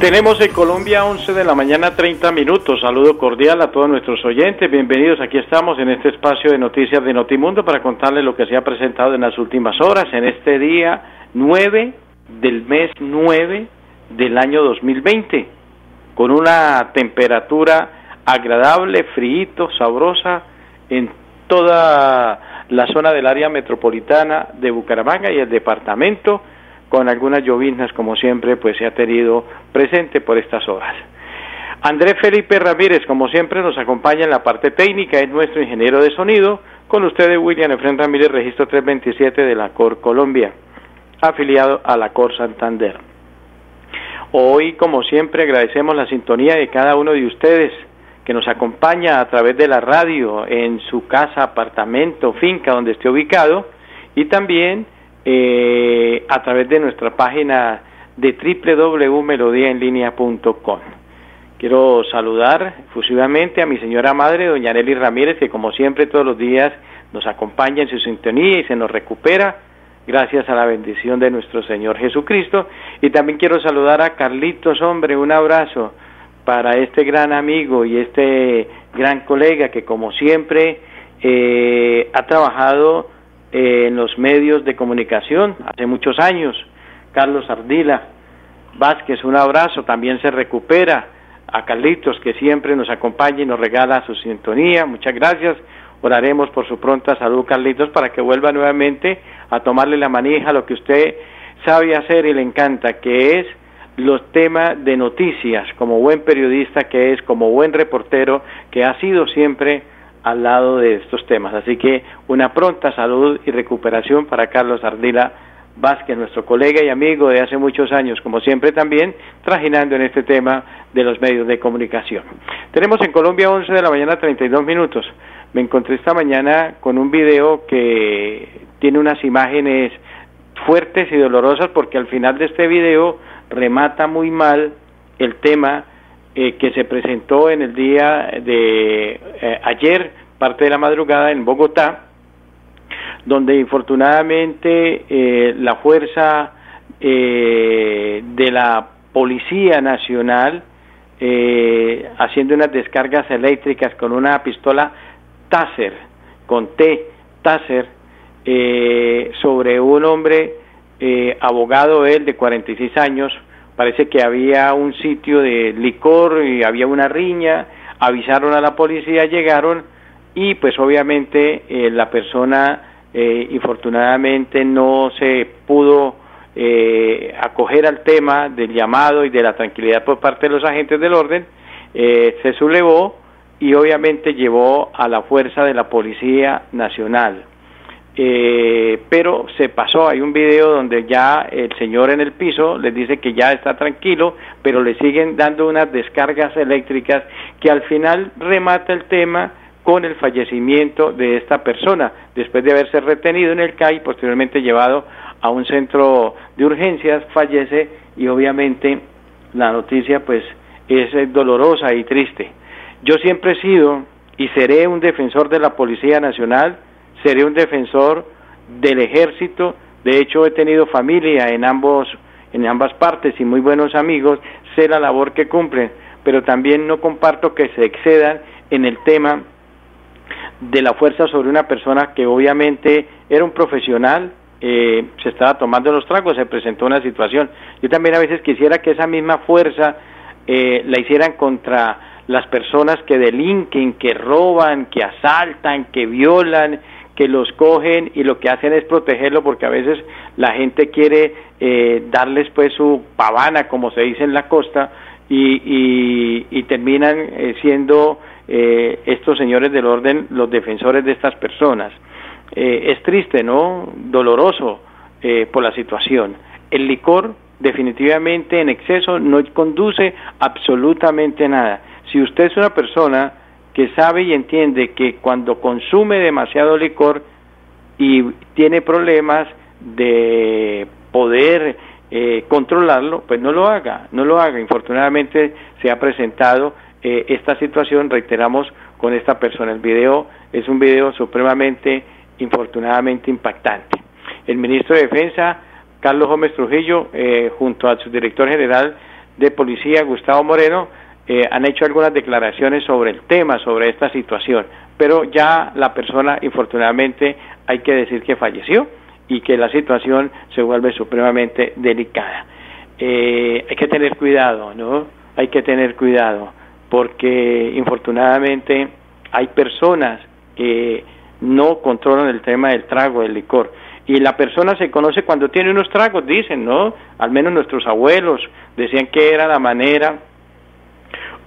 [0.00, 2.80] Tenemos en Colombia 11 de la mañana 30 minutos.
[2.80, 4.70] Saludo cordial a todos nuestros oyentes.
[4.70, 5.20] Bienvenidos.
[5.20, 8.64] Aquí estamos en este espacio de noticias de Notimundo para contarles lo que se ha
[8.64, 11.02] presentado en las últimas horas en este día
[11.34, 11.92] 9
[12.40, 13.66] del mes 9
[14.16, 15.46] del año 2020
[16.14, 20.44] con una temperatura agradable, frío, sabrosa
[20.88, 21.10] en
[21.46, 26.40] toda la zona del área metropolitana de Bucaramanga y el departamento
[26.90, 30.94] con algunas lloviznas como siempre pues se ha tenido presente por estas horas.
[31.82, 36.10] Andrés Felipe Ramírez, como siempre, nos acompaña en la parte técnica, es nuestro ingeniero de
[36.10, 36.60] sonido.
[36.88, 40.52] Con ustedes, William Efren Ramírez, registro 327 de la COR Colombia,
[41.22, 42.98] afiliado a la COR Santander.
[44.32, 47.72] Hoy, como siempre, agradecemos la sintonía de cada uno de ustedes
[48.26, 53.08] que nos acompaña a través de la radio en su casa, apartamento, finca, donde esté
[53.08, 53.68] ubicado,
[54.14, 54.84] y también
[55.24, 57.82] eh, a través de nuestra página
[58.16, 60.80] de www.melodiaenlinea.com.
[61.58, 66.38] Quiero saludar efusivamente a mi señora madre, doña Nelly Ramírez, que como siempre todos los
[66.38, 66.72] días
[67.12, 69.56] nos acompaña en su sintonía y se nos recupera
[70.06, 72.66] gracias a la bendición de nuestro Señor Jesucristo.
[73.02, 75.92] Y también quiero saludar a Carlitos, hombre, un abrazo
[76.44, 80.80] para este gran amigo y este gran colega que como siempre
[81.22, 83.08] eh, ha trabajado
[83.52, 86.56] eh, en los medios de comunicación hace muchos años.
[87.12, 88.02] Carlos Ardila
[88.78, 91.08] Vázquez, un abrazo, también se recupera.
[91.52, 95.56] A Carlitos, que siempre nos acompaña y nos regala su sintonía, muchas gracias.
[96.00, 99.18] Oraremos por su pronta salud, Carlitos, para que vuelva nuevamente
[99.50, 101.16] a tomarle la manija, lo que usted
[101.64, 103.46] sabe hacer y le encanta, que es
[103.96, 109.26] los temas de noticias, como buen periodista que es, como buen reportero, que ha sido
[109.26, 109.82] siempre
[110.22, 111.54] al lado de estos temas.
[111.54, 115.32] Así que una pronta salud y recuperación para Carlos Ardila
[115.76, 119.14] Vázquez, nuestro colega y amigo de hace muchos años, como siempre también
[119.44, 122.24] trajinando en este tema de los medios de comunicación.
[122.72, 125.06] Tenemos en Colombia 11 de la mañana 32 minutos.
[125.54, 128.48] Me encontré esta mañana con un video que
[128.78, 129.92] tiene unas imágenes
[130.66, 134.74] fuertes y dolorosas porque al final de este video remata muy mal
[135.18, 135.84] el tema
[136.32, 141.44] eh, que se presentó en el día de eh, ayer, parte de la madrugada en
[141.44, 142.04] Bogotá,
[143.26, 146.52] donde infortunadamente eh, la fuerza
[147.00, 150.62] de la Policía Nacional,
[152.18, 154.92] haciendo unas descargas eléctricas con una pistola
[155.48, 155.94] Taser,
[156.44, 157.06] con T,
[157.40, 157.88] Taser,
[159.40, 160.56] sobre un hombre,
[161.40, 163.32] abogado él de 46 años,
[163.80, 167.66] parece que había un sitio de licor y había una riña,
[167.98, 169.84] avisaron a la policía, llegaron
[170.34, 176.16] y pues obviamente eh, la persona eh, infortunadamente no se pudo
[176.54, 181.00] eh, acoger al tema del llamado y de la tranquilidad por parte de los agentes
[181.00, 181.46] del orden,
[181.94, 183.16] se sublevó
[183.60, 187.46] y obviamente llevó a la fuerza de la Policía Nacional.
[188.16, 192.94] Eh, pero se pasó, hay un video donde ya el señor en el piso les
[192.94, 197.22] dice que ya está tranquilo, pero le siguen dando unas descargas eléctricas
[197.60, 203.00] que al final remata el tema con el fallecimiento de esta persona, después de haberse
[203.00, 205.04] retenido en el CAI y posteriormente llevado
[205.40, 209.00] a un centro de urgencias, fallece y obviamente
[209.54, 210.44] la noticia pues
[210.88, 212.50] es dolorosa y triste.
[213.02, 214.02] Yo siempre he sido
[214.36, 216.78] y seré un defensor de la Policía Nacional,
[217.22, 218.24] seré un defensor
[218.80, 219.74] del ejército.
[220.04, 222.08] De hecho, he tenido familia en ambos
[222.52, 224.38] en ambas partes y muy buenos amigos,
[224.74, 225.90] sé la labor que cumplen,
[226.24, 228.40] pero también no comparto que se excedan
[228.70, 229.42] en el tema
[230.60, 235.92] de la fuerza sobre una persona que obviamente era un profesional, eh, se estaba tomando
[235.92, 237.50] los tragos, se presentó una situación.
[237.80, 239.96] Yo también a veces quisiera que esa misma fuerza
[240.46, 246.80] eh, la hicieran contra las personas que delinquen, que roban, que asaltan, que violan,
[247.20, 250.02] que los cogen y lo que hacen es protegerlo porque a veces
[250.38, 254.90] la gente quiere eh, darles pues su pavana, como se dice en la costa,
[255.28, 261.92] y, y, terminan eh, siendo eh, estos señores del orden los defensores de estas personas.
[262.56, 263.92] es triste, ¿no?
[263.94, 264.80] Doloroso
[265.52, 266.36] por la situación.
[266.70, 271.82] El licor definitivamente en exceso no conduce absolutamente nada.
[272.10, 273.39] Si usted es una persona
[273.74, 277.22] que sabe y entiende que cuando consume demasiado licor
[277.98, 278.22] y
[278.54, 279.48] tiene problemas
[279.80, 281.76] de poder
[282.10, 284.58] eh, controlarlo, pues no lo haga, no lo haga.
[284.58, 288.66] Infortunadamente se ha presentado eh, esta situación, reiteramos,
[288.98, 289.72] con esta persona.
[289.72, 292.02] El video es un video supremamente,
[292.38, 293.98] infortunadamente impactante.
[294.46, 295.58] El ministro de Defensa,
[296.00, 298.96] Carlos Gómez Trujillo, eh, junto a su director general
[299.36, 300.88] de Policía, Gustavo Moreno,
[301.32, 304.66] eh, han hecho algunas declaraciones sobre el tema, sobre esta situación,
[304.96, 307.36] pero ya la persona, infortunadamente,
[307.68, 308.88] hay que decir que falleció
[309.28, 312.46] y que la situación se vuelve supremamente delicada.
[312.98, 315.06] hay que tener cuidado, ¿no?
[315.36, 316.52] Hay que tener cuidado
[316.88, 318.88] porque infortunadamente
[319.30, 320.20] hay personas
[320.56, 321.04] que
[321.42, 323.72] no controlan el tema del trago, del licor.
[324.08, 326.92] Y la persona se conoce cuando tiene unos tragos, dicen, ¿no?
[327.18, 328.40] Al menos nuestros abuelos
[328.76, 330.18] decían que era la manera,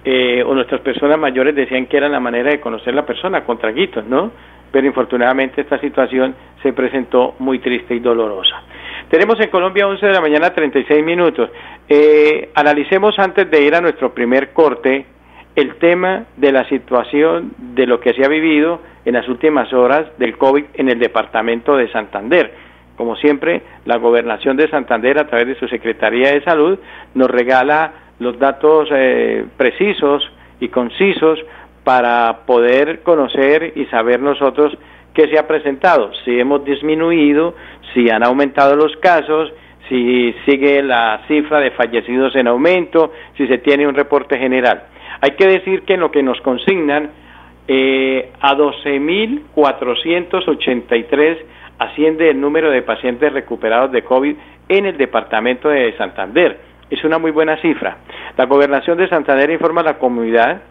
[0.04, 3.58] eh, o nuestras personas mayores decían que era la manera de conocer la persona, con
[3.58, 4.32] traguitos, ¿no?
[4.70, 8.62] Pero infortunadamente esta situación se presentó muy triste y dolorosa.
[9.08, 11.48] Tenemos en Colombia 11 de la mañana 36 minutos.
[11.88, 15.06] Eh, analicemos antes de ir a nuestro primer corte
[15.54, 20.06] el tema de la situación de lo que se ha vivido en las últimas horas
[20.18, 22.52] del COVID en el departamento de Santander.
[22.96, 26.78] Como siempre, la gobernación de Santander, a través de su Secretaría de Salud,
[27.14, 27.92] nos regala
[28.24, 30.28] los datos eh, precisos
[30.58, 31.38] y concisos
[31.84, 34.76] para poder conocer y saber nosotros
[35.12, 37.54] qué se ha presentado, si hemos disminuido,
[37.92, 39.52] si han aumentado los casos,
[39.88, 44.84] si sigue la cifra de fallecidos en aumento, si se tiene un reporte general.
[45.20, 47.10] Hay que decir que en lo que nos consignan
[47.68, 51.36] eh, a 12.483
[51.78, 54.34] asciende el número de pacientes recuperados de COVID
[54.68, 56.73] en el departamento de Santander.
[56.94, 57.96] Es una muy buena cifra.
[58.36, 60.62] La gobernación de Santander informa a la comunidad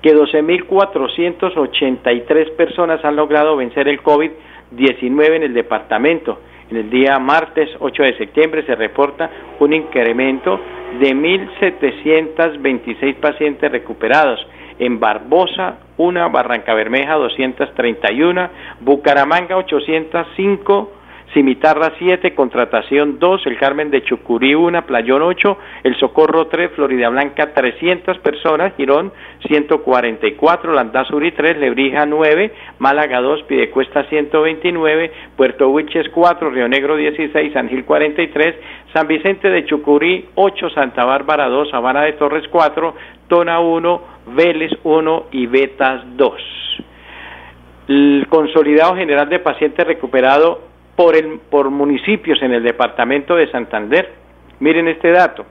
[0.00, 6.40] que 12.483 personas han logrado vencer el COVID-19 en el departamento.
[6.70, 9.28] En el día martes 8 de septiembre se reporta
[9.58, 10.58] un incremento
[10.98, 14.40] de 1.726 pacientes recuperados.
[14.78, 18.48] En Barbosa, una, Barranca Bermeja, 231,
[18.80, 20.92] Bucaramanga, 805,
[21.32, 27.08] Cimitarra 7, Contratación 2, El Carmen de Chucurí 1, Playón 8, El Socorro 3, Florida
[27.08, 29.12] Blanca 300 personas, Girón
[29.46, 37.52] 144, Landazuri 3, Lebrija 9, Málaga 2, Pidecuesta 129, Puerto Huiches 4, Río Negro 16,
[37.52, 38.56] San Gil 43,
[38.92, 42.94] San Vicente de Chucurí 8, Santa Bárbara 2, Habana de Torres 4,
[43.28, 44.02] Tona 1,
[44.34, 46.32] Vélez 1 y Betas 2.
[47.86, 50.69] El consolidado general de pacientes recuperados
[51.00, 54.12] por, el, por municipios en el departamento de Santander.
[54.58, 55.46] Miren este dato.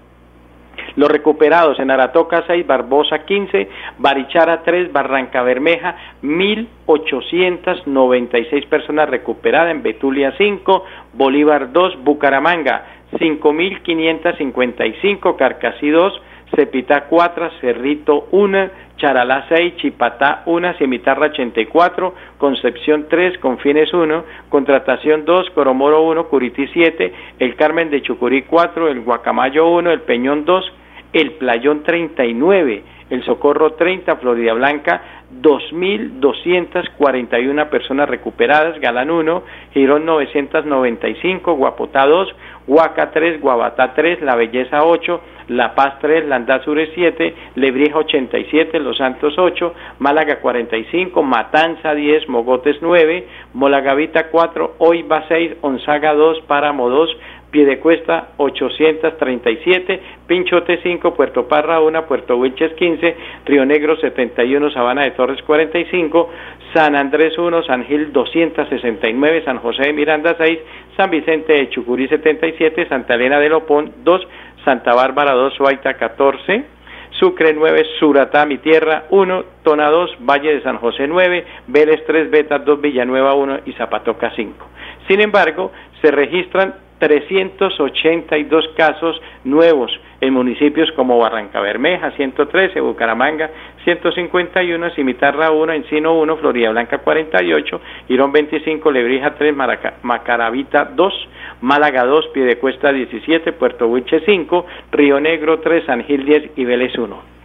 [0.96, 3.68] Los recuperados en Aratoca 6, Barbosa 15,
[3.98, 15.90] Barichara 3, Barranca Bermeja 1.896 personas recuperadas, en Betulia 5, Bolívar 2, Bucaramanga 5.555, Carcasí
[15.90, 16.22] 2,
[16.56, 25.26] Cepita 4, Cerrito 1, Charalá 6, Chipatá 1, Cimitarra 84, Concepción 3, Confines 1, Contratación
[25.26, 30.46] 2, Coromoro 1, Curití 7, El Carmen de Chucurí 4, El Guacamayo 1, El Peñón
[30.46, 30.74] 2,
[31.14, 35.02] El Playón 39, El Socorro 30, Florida Blanca
[35.42, 42.36] 2.241 personas recuperadas, Galán 1, Girón 995, Guapotá 2,
[42.70, 48.98] Huaca 3, Guabatá 3, La Belleza 8, La Paz 3, Landazure 7, Lebrija 87, Los
[48.98, 56.90] Santos 8, Málaga 45, Matanza 10, Mogotes 9, Molagavita 4, Oiba 6, Onzaga 2, Páramo
[56.90, 57.10] 2,
[57.52, 63.16] Piedecuesta 837, Pinchote 5, Puerto Parra 1, Puerto Wilches 15,
[63.46, 66.30] Río Negro 71, Sabana de Torres 45,
[66.74, 70.60] San Andrés 1, San Gil 269, San José de Miranda 6,
[70.96, 74.28] San Vicente de Chucurí 77, Santa Elena de Lopón 2,
[74.64, 76.66] Santa Bárbara 2, Suaita 14,
[77.20, 82.30] Sucre 9, Suratá, mi tierra 1, Tona 2, Valle de San José 9, Vélez 3,
[82.30, 84.54] Betas 2, Villanueva 1 y Zapatoca 5.
[85.08, 89.92] Sin embargo, se registran 382 casos nuevos
[90.22, 93.50] en municipios como Barranca Bermeja, 113, Bucaramanga,
[93.86, 99.56] 151, Cimitarra 1, Encino 1, Florida Blanca 48, Irón 25, Lebrija 3,
[100.04, 101.30] Macaravita 2,
[101.62, 106.98] Málaga 2, Piedecuesta 17, Puerto Huiche 5, Río Negro 3, San Gil 10 y Vélez
[106.98, 107.40] 1.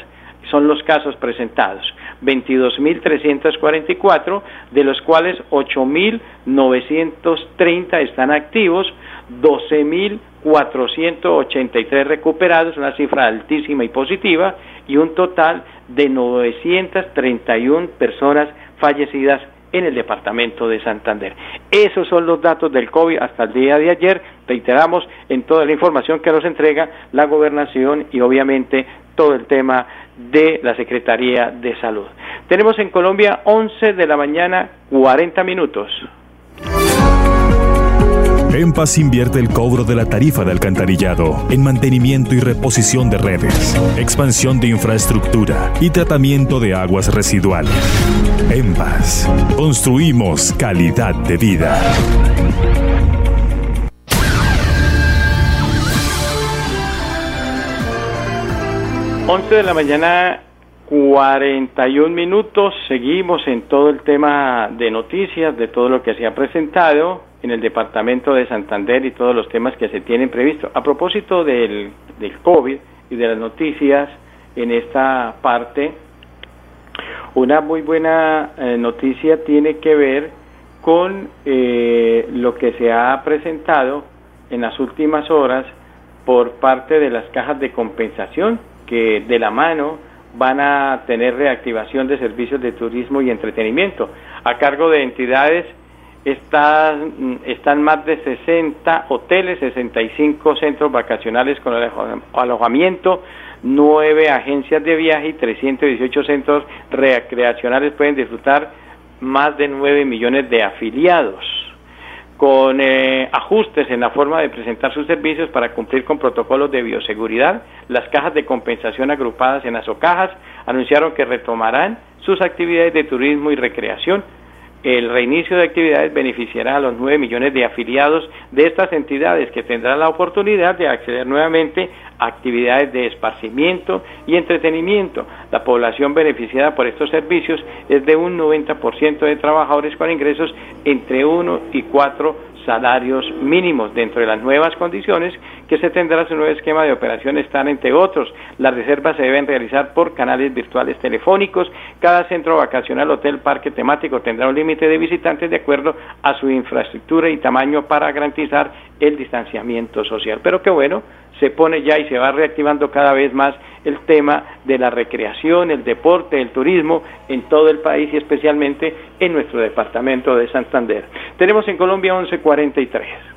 [0.52, 1.92] son los casos presentados.
[2.22, 8.94] 22.344, de los cuales 8.930 están activos,
[9.42, 14.56] 12.483 recuperados, una cifra altísima y positiva,
[14.88, 19.42] y un total de 931 personas fallecidas
[19.72, 21.34] en el departamento de Santander.
[21.70, 25.74] Esos son los datos del COVID hasta el día de ayer, reiteramos, en toda la
[25.74, 29.86] información que nos entrega la gobernación y obviamente todo el tema
[30.18, 32.06] de la Secretaría de Salud.
[32.48, 35.92] Tenemos en Colombia 11 de la mañana 40 minutos.
[38.54, 43.18] En Paz invierte el cobro de la tarifa de alcantarillado en mantenimiento y reposición de
[43.18, 47.72] redes, expansión de infraestructura y tratamiento de aguas residuales.
[48.50, 51.80] En Paz, construimos calidad de vida.
[59.28, 60.42] 11 de la mañana,
[60.86, 62.74] 41 minutos.
[62.88, 67.52] Seguimos en todo el tema de noticias, de todo lo que se ha presentado en
[67.52, 70.72] el departamento de Santander y todos los temas que se tienen previstos.
[70.74, 72.78] A propósito del, del COVID
[73.10, 74.10] y de las noticias
[74.56, 75.92] en esta parte,
[77.36, 80.32] una muy buena eh, noticia tiene que ver
[80.82, 84.06] con eh, lo que se ha presentado
[84.50, 85.66] en las últimas horas
[86.26, 89.98] por parte de las cajas de compensación que de la mano
[90.36, 94.10] van a tener reactivación de servicios de turismo y entretenimiento.
[94.44, 95.66] A cargo de entidades
[96.32, 101.74] están, están más de 60 hoteles, 65 centros vacacionales con
[102.34, 103.24] alojamiento,
[103.64, 108.72] 9 agencias de viaje y 318 centros recreacionales pueden disfrutar
[109.22, 111.46] más de 9 millones de afiliados
[112.36, 116.84] con eh, ajustes en la forma de presentar sus servicios para cumplir con protocolos de
[116.84, 117.64] bioseguridad.
[117.88, 120.32] Las cajas de compensación agrupadas en asocajas
[120.66, 124.24] anunciaron que retomarán sus actividades de turismo y recreación.
[124.84, 129.64] El reinicio de actividades beneficiará a los 9 millones de afiliados de estas entidades que
[129.64, 135.26] tendrán la oportunidad de acceder nuevamente a actividades de esparcimiento y entretenimiento.
[135.52, 140.54] La población beneficiada por estos servicios es de un 90% de trabajadores con ingresos
[140.86, 145.34] entre 1 y 4 salarios mínimos dentro de las nuevas condiciones
[145.70, 148.32] que se tendrá su nuevo esquema de operación están entre otros.
[148.58, 151.72] Las reservas se deben realizar por canales virtuales telefónicos.
[152.00, 156.50] Cada centro vacacional hotel parque temático tendrá un límite de visitantes de acuerdo a su
[156.50, 161.04] infraestructura y tamaño para garantizar el distanciamiento social pero qué bueno
[161.40, 165.72] se pone ya y se va reactivando cada vez más el tema de la recreación,
[165.72, 171.06] el deporte, el turismo en todo el país y especialmente en nuestro departamento de Santander.
[171.38, 173.37] Tenemos en Colombia 1143.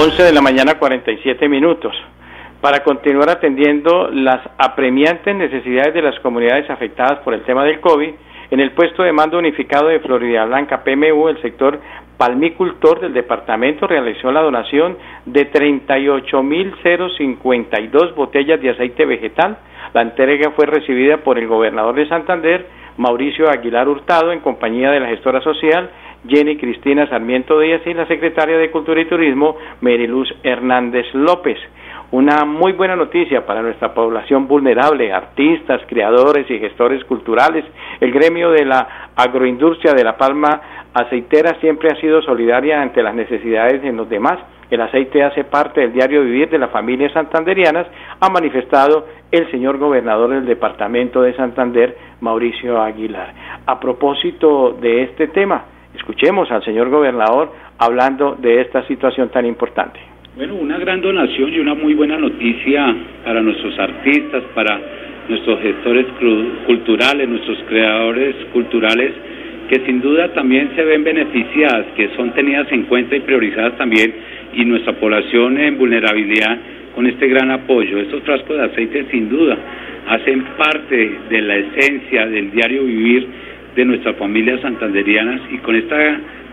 [0.00, 1.92] 11 de la mañana 47 minutos
[2.60, 8.10] para continuar atendiendo las apremiantes necesidades de las comunidades afectadas por el tema del COVID.
[8.52, 11.80] En el puesto de mando unificado de Florida Blanca, PMU, el sector
[12.16, 19.58] palmicultor del departamento realizó la donación de 38.052 botellas de aceite vegetal.
[19.94, 25.00] La entrega fue recibida por el gobernador de Santander, Mauricio Aguilar Hurtado, en compañía de
[25.00, 25.90] la gestora social
[26.26, 31.58] Jenny Cristina Sarmiento Díaz y la secretaria de Cultura y Turismo, Meriluz Hernández López.
[32.10, 37.64] Una muy buena noticia para nuestra población vulnerable, artistas, creadores y gestores culturales.
[38.00, 43.14] El gremio de la agroindustria de La Palma aceitera siempre ha sido solidaria ante las
[43.14, 44.38] necesidades de los demás.
[44.70, 47.86] El aceite hace parte del diario vivir de las familias santanderianas,
[48.20, 53.34] ha manifestado el señor gobernador del departamento de Santander, Mauricio Aguilar.
[53.66, 55.64] A propósito de este tema,
[55.98, 60.00] Escuchemos al señor gobernador hablando de esta situación tan importante.
[60.36, 64.80] Bueno, una gran donación y una muy buena noticia para nuestros artistas, para
[65.28, 66.06] nuestros gestores
[66.66, 69.12] culturales, nuestros creadores culturales,
[69.68, 74.14] que sin duda también se ven beneficiadas, que son tenidas en cuenta y priorizadas también,
[74.54, 76.56] y nuestra población en vulnerabilidad
[76.94, 77.98] con este gran apoyo.
[77.98, 79.58] Estos frascos de aceite sin duda
[80.08, 83.28] hacen parte de la esencia del diario vivir
[83.78, 85.96] de nuestras familias santanderianas y con esta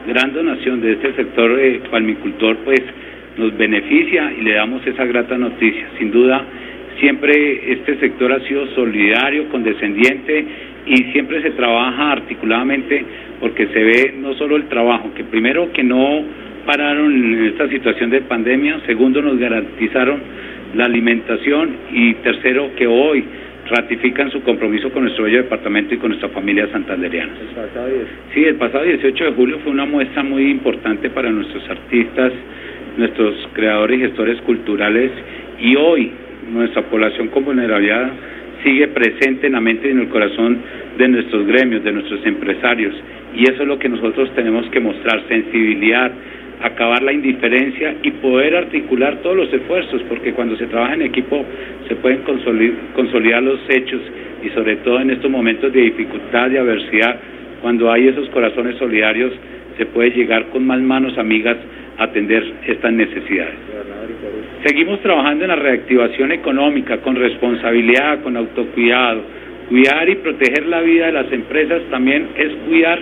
[0.05, 2.81] gran donación de este sector eh, palmicultor pues
[3.35, 5.87] nos beneficia y le damos esa grata noticia.
[5.97, 6.45] Sin duda,
[6.99, 10.45] siempre este sector ha sido solidario, condescendiente
[10.85, 13.03] y siempre se trabaja articuladamente
[13.39, 16.21] porque se ve no solo el trabajo, que primero que no
[16.67, 20.19] pararon en esta situación de pandemia, segundo nos garantizaron
[20.75, 23.23] la alimentación y tercero que hoy
[23.69, 27.33] ratifican su compromiso con nuestro bello departamento y con nuestra familia santanderiana.
[28.33, 32.31] Sí, el pasado 18 de julio fue una muestra muy importante para nuestros artistas
[32.97, 35.11] nuestros creadores y gestores culturales
[35.59, 36.11] y hoy
[36.51, 38.11] nuestra población con vulnerabilidad
[38.63, 40.57] sigue presente en la mente y en el corazón
[40.97, 42.95] de nuestros gremios, de nuestros empresarios.
[43.35, 46.11] Y eso es lo que nosotros tenemos que mostrar, sensibilidad,
[46.61, 51.45] acabar la indiferencia y poder articular todos los esfuerzos, porque cuando se trabaja en equipo
[51.87, 52.21] se pueden
[52.95, 54.01] consolidar los hechos
[54.43, 57.19] y sobre todo en estos momentos de dificultad, de adversidad,
[57.61, 59.33] cuando hay esos corazones solidarios,
[59.77, 61.57] se puede llegar con más manos amigas
[61.97, 63.55] a atender estas necesidades.
[64.65, 69.21] Seguimos trabajando en la reactivación económica con responsabilidad, con autocuidado.
[69.69, 72.99] Cuidar y proteger la vida de las empresas también es cuidar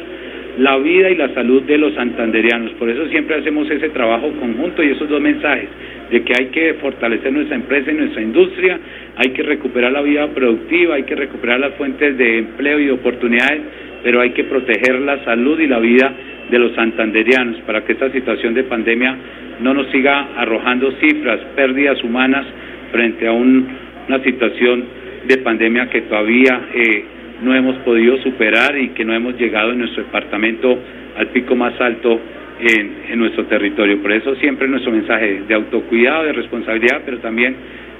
[0.58, 2.72] la vida y la salud de los santanderianos.
[2.74, 5.70] Por eso siempre hacemos ese trabajo conjunto y esos dos mensajes,
[6.12, 8.80] de que hay que fortalecer nuestra empresa y nuestra industria,
[9.16, 12.92] hay que recuperar la vida productiva, hay que recuperar las fuentes de empleo y de
[12.92, 13.62] oportunidades,
[14.04, 16.13] pero hay que proteger la salud y la vida
[16.52, 19.16] de los santanderianos para que esta situación de pandemia
[19.62, 22.46] no nos siga arrojando cifras, pérdidas humanas
[22.92, 24.84] frente a una situación
[25.28, 27.06] de pandemia que todavía eh,
[27.44, 30.78] no hemos podido superar y que no hemos llegado en nuestro departamento
[31.18, 32.20] al pico más alto
[32.60, 34.02] en, nuestro territorio.
[34.02, 37.56] Por eso siempre nuestro mensaje de autocuidado, de responsabilidad, pero también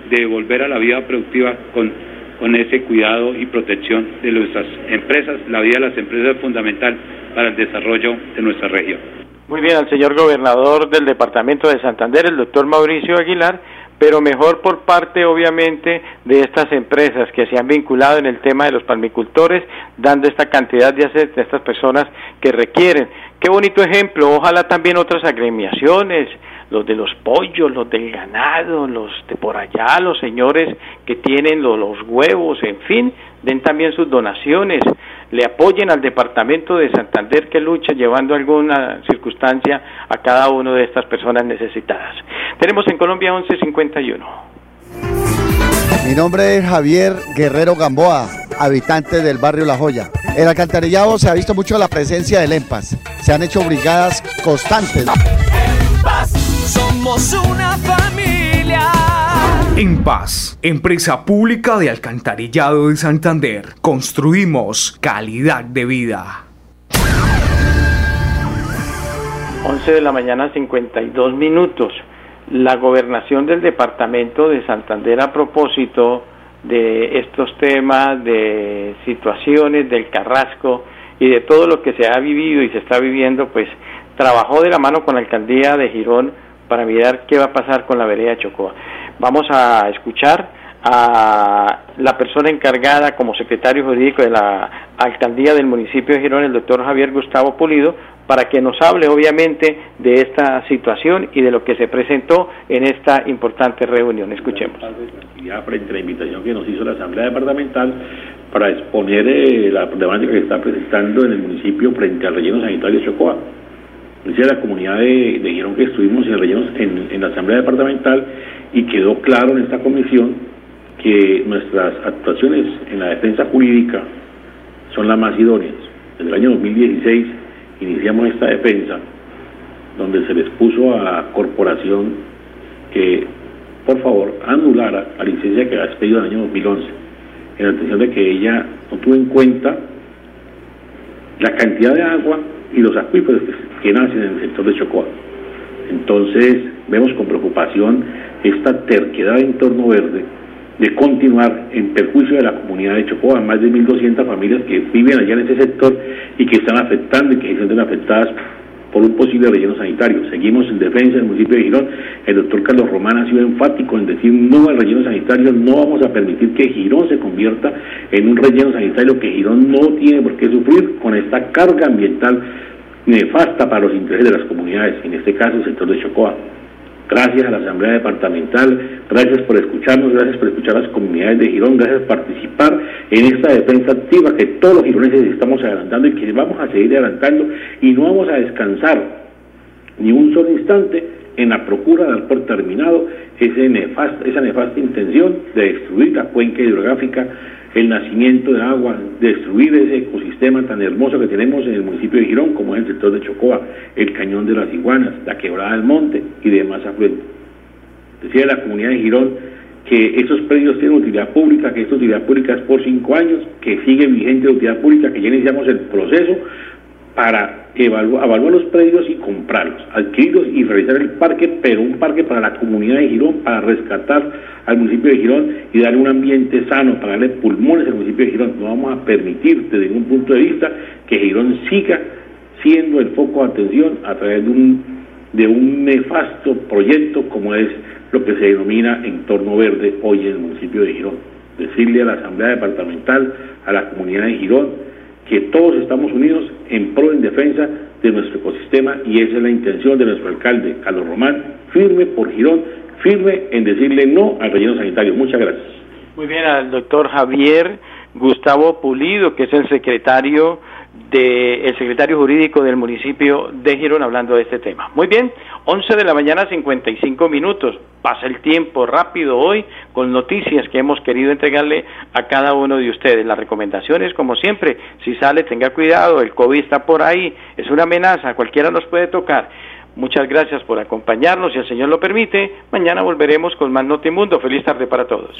[0.10, 2.14] de volver a la vida productiva con,
[2.56, 5.40] ese cuidado y protección de nuestras empresas.
[5.50, 6.98] La vida de las empresas es fundamental
[7.34, 9.00] para el desarrollo de nuestra región.
[9.48, 13.62] Muy bien, al señor gobernador del departamento de Santander, el doctor Mauricio Aguilar,
[14.00, 18.66] pero mejor por parte obviamente de estas empresas que se han vinculado en el tema
[18.66, 19.64] de los palmicultores,
[19.98, 22.06] dando esta cantidad de de estas personas
[22.42, 23.08] que requieren.
[23.40, 26.30] Qué bonito ejemplo, ojalá también otras agremiaciones,
[26.70, 30.76] los de los pollos, los del ganado, los de por allá, los señores
[31.06, 34.80] que tienen los, huevos, en fin, den también sus donaciones,
[35.34, 40.84] le apoyen al departamento de Santander que lucha llevando alguna circunstancia a cada una de
[40.84, 42.16] estas personas necesitadas.
[42.60, 44.26] Tenemos en Colombia 1151.
[46.08, 48.28] Mi nombre es Javier Guerrero Gamboa,
[48.60, 50.12] habitante del barrio La Joya.
[50.38, 52.98] En Alcantarillado se ha visto mucho la presencia del EMPAS.
[53.22, 55.08] Se han hecho brigadas constantes.
[56.68, 58.03] somos una familia.
[59.76, 63.64] En Paz, empresa pública de alcantarillado de Santander.
[63.82, 66.46] Construimos calidad de vida.
[69.66, 71.92] 11 de la mañana 52 minutos.
[72.52, 76.24] La gobernación del departamento de Santander a propósito
[76.62, 80.86] de estos temas, de situaciones del Carrasco
[81.20, 83.68] y de todo lo que se ha vivido y se está viviendo, pues
[84.18, 86.32] trabajó de la mano con la alcaldía de Girón
[86.68, 88.74] para mirar qué va a pasar con la vereda Chocoa.
[89.20, 96.16] Vamos a escuchar a la persona encargada como secretario jurídico de la alcaldía del municipio
[96.16, 97.96] de Girón, el doctor Javier Gustavo Pulido,
[98.28, 102.84] para que nos hable obviamente de esta situación y de lo que se presentó en
[102.84, 104.32] esta importante reunión.
[104.34, 104.78] Escuchemos.
[105.44, 107.94] Ya frente a la invitación que nos hizo la Asamblea Departamental
[108.52, 113.00] para exponer eh, la problemática que está presentando en el municipio frente al relleno sanitario
[113.00, 113.38] de Chocoa.
[114.26, 118.26] Decía la comunidad de, de Girón que estuvimos en, rellenos, en, en la Asamblea Departamental
[118.74, 120.36] y quedó claro en esta comisión
[121.02, 124.04] que nuestras actuaciones en la defensa jurídica
[124.96, 125.76] son las más idóneas.
[126.18, 127.28] Desde el año 2016
[127.82, 129.00] iniciamos esta defensa
[129.98, 132.14] donde se les puso a la corporación
[132.94, 133.28] que
[133.86, 137.04] por favor anulara la licencia que había expedido en el año 2011
[137.60, 139.78] en atención de que ella no tuvo en cuenta
[141.40, 142.40] la cantidad de agua
[142.74, 143.42] y los acuíferos
[143.82, 145.06] que nacen en el sector de Chocoa.
[145.90, 146.58] Entonces
[146.88, 148.04] vemos con preocupación
[148.44, 150.24] esta terquedad en torno verde
[150.80, 155.20] de continuar en perjuicio de la comunidad de Chocoa, más de 1.200 familias que viven
[155.20, 155.96] allá en ese sector
[156.38, 158.30] y que están afectando y que se sienten afectadas
[158.92, 160.30] por un posible relleno sanitario.
[160.30, 161.88] Seguimos en defensa del municipio de Girón.
[162.28, 166.06] El doctor Carlos Román ha sido enfático en decir no al relleno sanitario, no vamos
[166.06, 167.74] a permitir que Girón se convierta
[168.12, 172.42] en un relleno sanitario que Girón no tiene por qué sufrir con esta carga ambiental
[173.06, 176.36] nefasta para los intereses de las comunidades, en este caso el sector de Chocoa.
[177.10, 181.52] Gracias a la Asamblea Departamental, gracias por escucharnos, gracias por escuchar a las comunidades de
[181.52, 182.80] Girón, gracias por participar
[183.12, 186.94] en esta defensa activa que todos los gironeses estamos adelantando y que vamos a seguir
[186.94, 187.48] adelantando
[187.82, 189.04] y no vamos a descansar
[190.00, 191.04] ni un solo instante
[191.36, 193.08] en la procura de dar por terminado
[193.40, 197.28] ese nefasta, esa nefasta intención de destruir la cuenca hidrográfica
[197.76, 202.28] el nacimiento de agua, destruir ese ecosistema tan hermoso que tenemos en el municipio de
[202.28, 203.62] Girón, como es el sector de Chocoa,
[203.96, 207.26] el cañón de las iguanas, la quebrada del monte y demás afluentes.
[208.22, 209.30] Decía la comunidad de Girón
[209.86, 213.80] que esos predios tienen utilidad pública, que esta utilidad pública es por cinco años, que
[213.86, 216.38] sigue vigente la utilidad pública, que ya iniciamos el proceso
[217.24, 222.26] para evaluar, evaluar los predios y comprarlos, adquirirlos y realizar el parque, pero un parque
[222.26, 224.30] para la comunidad de Girón, para rescatar
[224.66, 228.32] al municipio de Girón y darle un ambiente sano, para darle pulmones al municipio de
[228.32, 228.54] Girón.
[228.60, 230.70] No vamos a permitir desde ningún punto de vista
[231.08, 231.98] que Girón siga
[232.62, 234.84] siendo el foco de atención a través de un,
[235.32, 237.70] de un nefasto proyecto como es
[238.12, 241.16] lo que se denomina entorno verde hoy en el municipio de Girón.
[241.58, 243.34] Decirle a la Asamblea Departamental,
[243.66, 244.93] a la comunidad de Girón,
[245.28, 247.68] que todos estamos unidos en pro en defensa
[248.02, 252.32] de nuestro ecosistema y esa es la intención de nuestro alcalde, Carlos Román, firme por
[252.32, 252.62] Girón,
[253.02, 255.14] firme en decirle no al relleno sanitario.
[255.14, 255.64] Muchas gracias.
[256.16, 257.80] Muy bien, al doctor Javier
[258.14, 260.60] Gustavo Pulido, que es el secretario
[261.10, 264.92] de el secretario jurídico del municipio de Girón hablando de este tema.
[264.94, 265.32] Muy bien,
[265.66, 267.76] 11 de la mañana 55 minutos.
[268.02, 272.90] Pasa el tiempo rápido hoy con noticias que hemos querido entregarle a cada uno de
[272.90, 273.26] ustedes.
[273.26, 277.84] Las recomendaciones, como siempre, si sale tenga cuidado, el COVID está por ahí, es una
[277.84, 279.50] amenaza, cualquiera nos puede tocar.
[279.96, 284.40] Muchas gracias por acompañarnos, si el Señor lo permite, mañana volveremos con más Notimundo.
[284.40, 285.40] Feliz tarde para todos.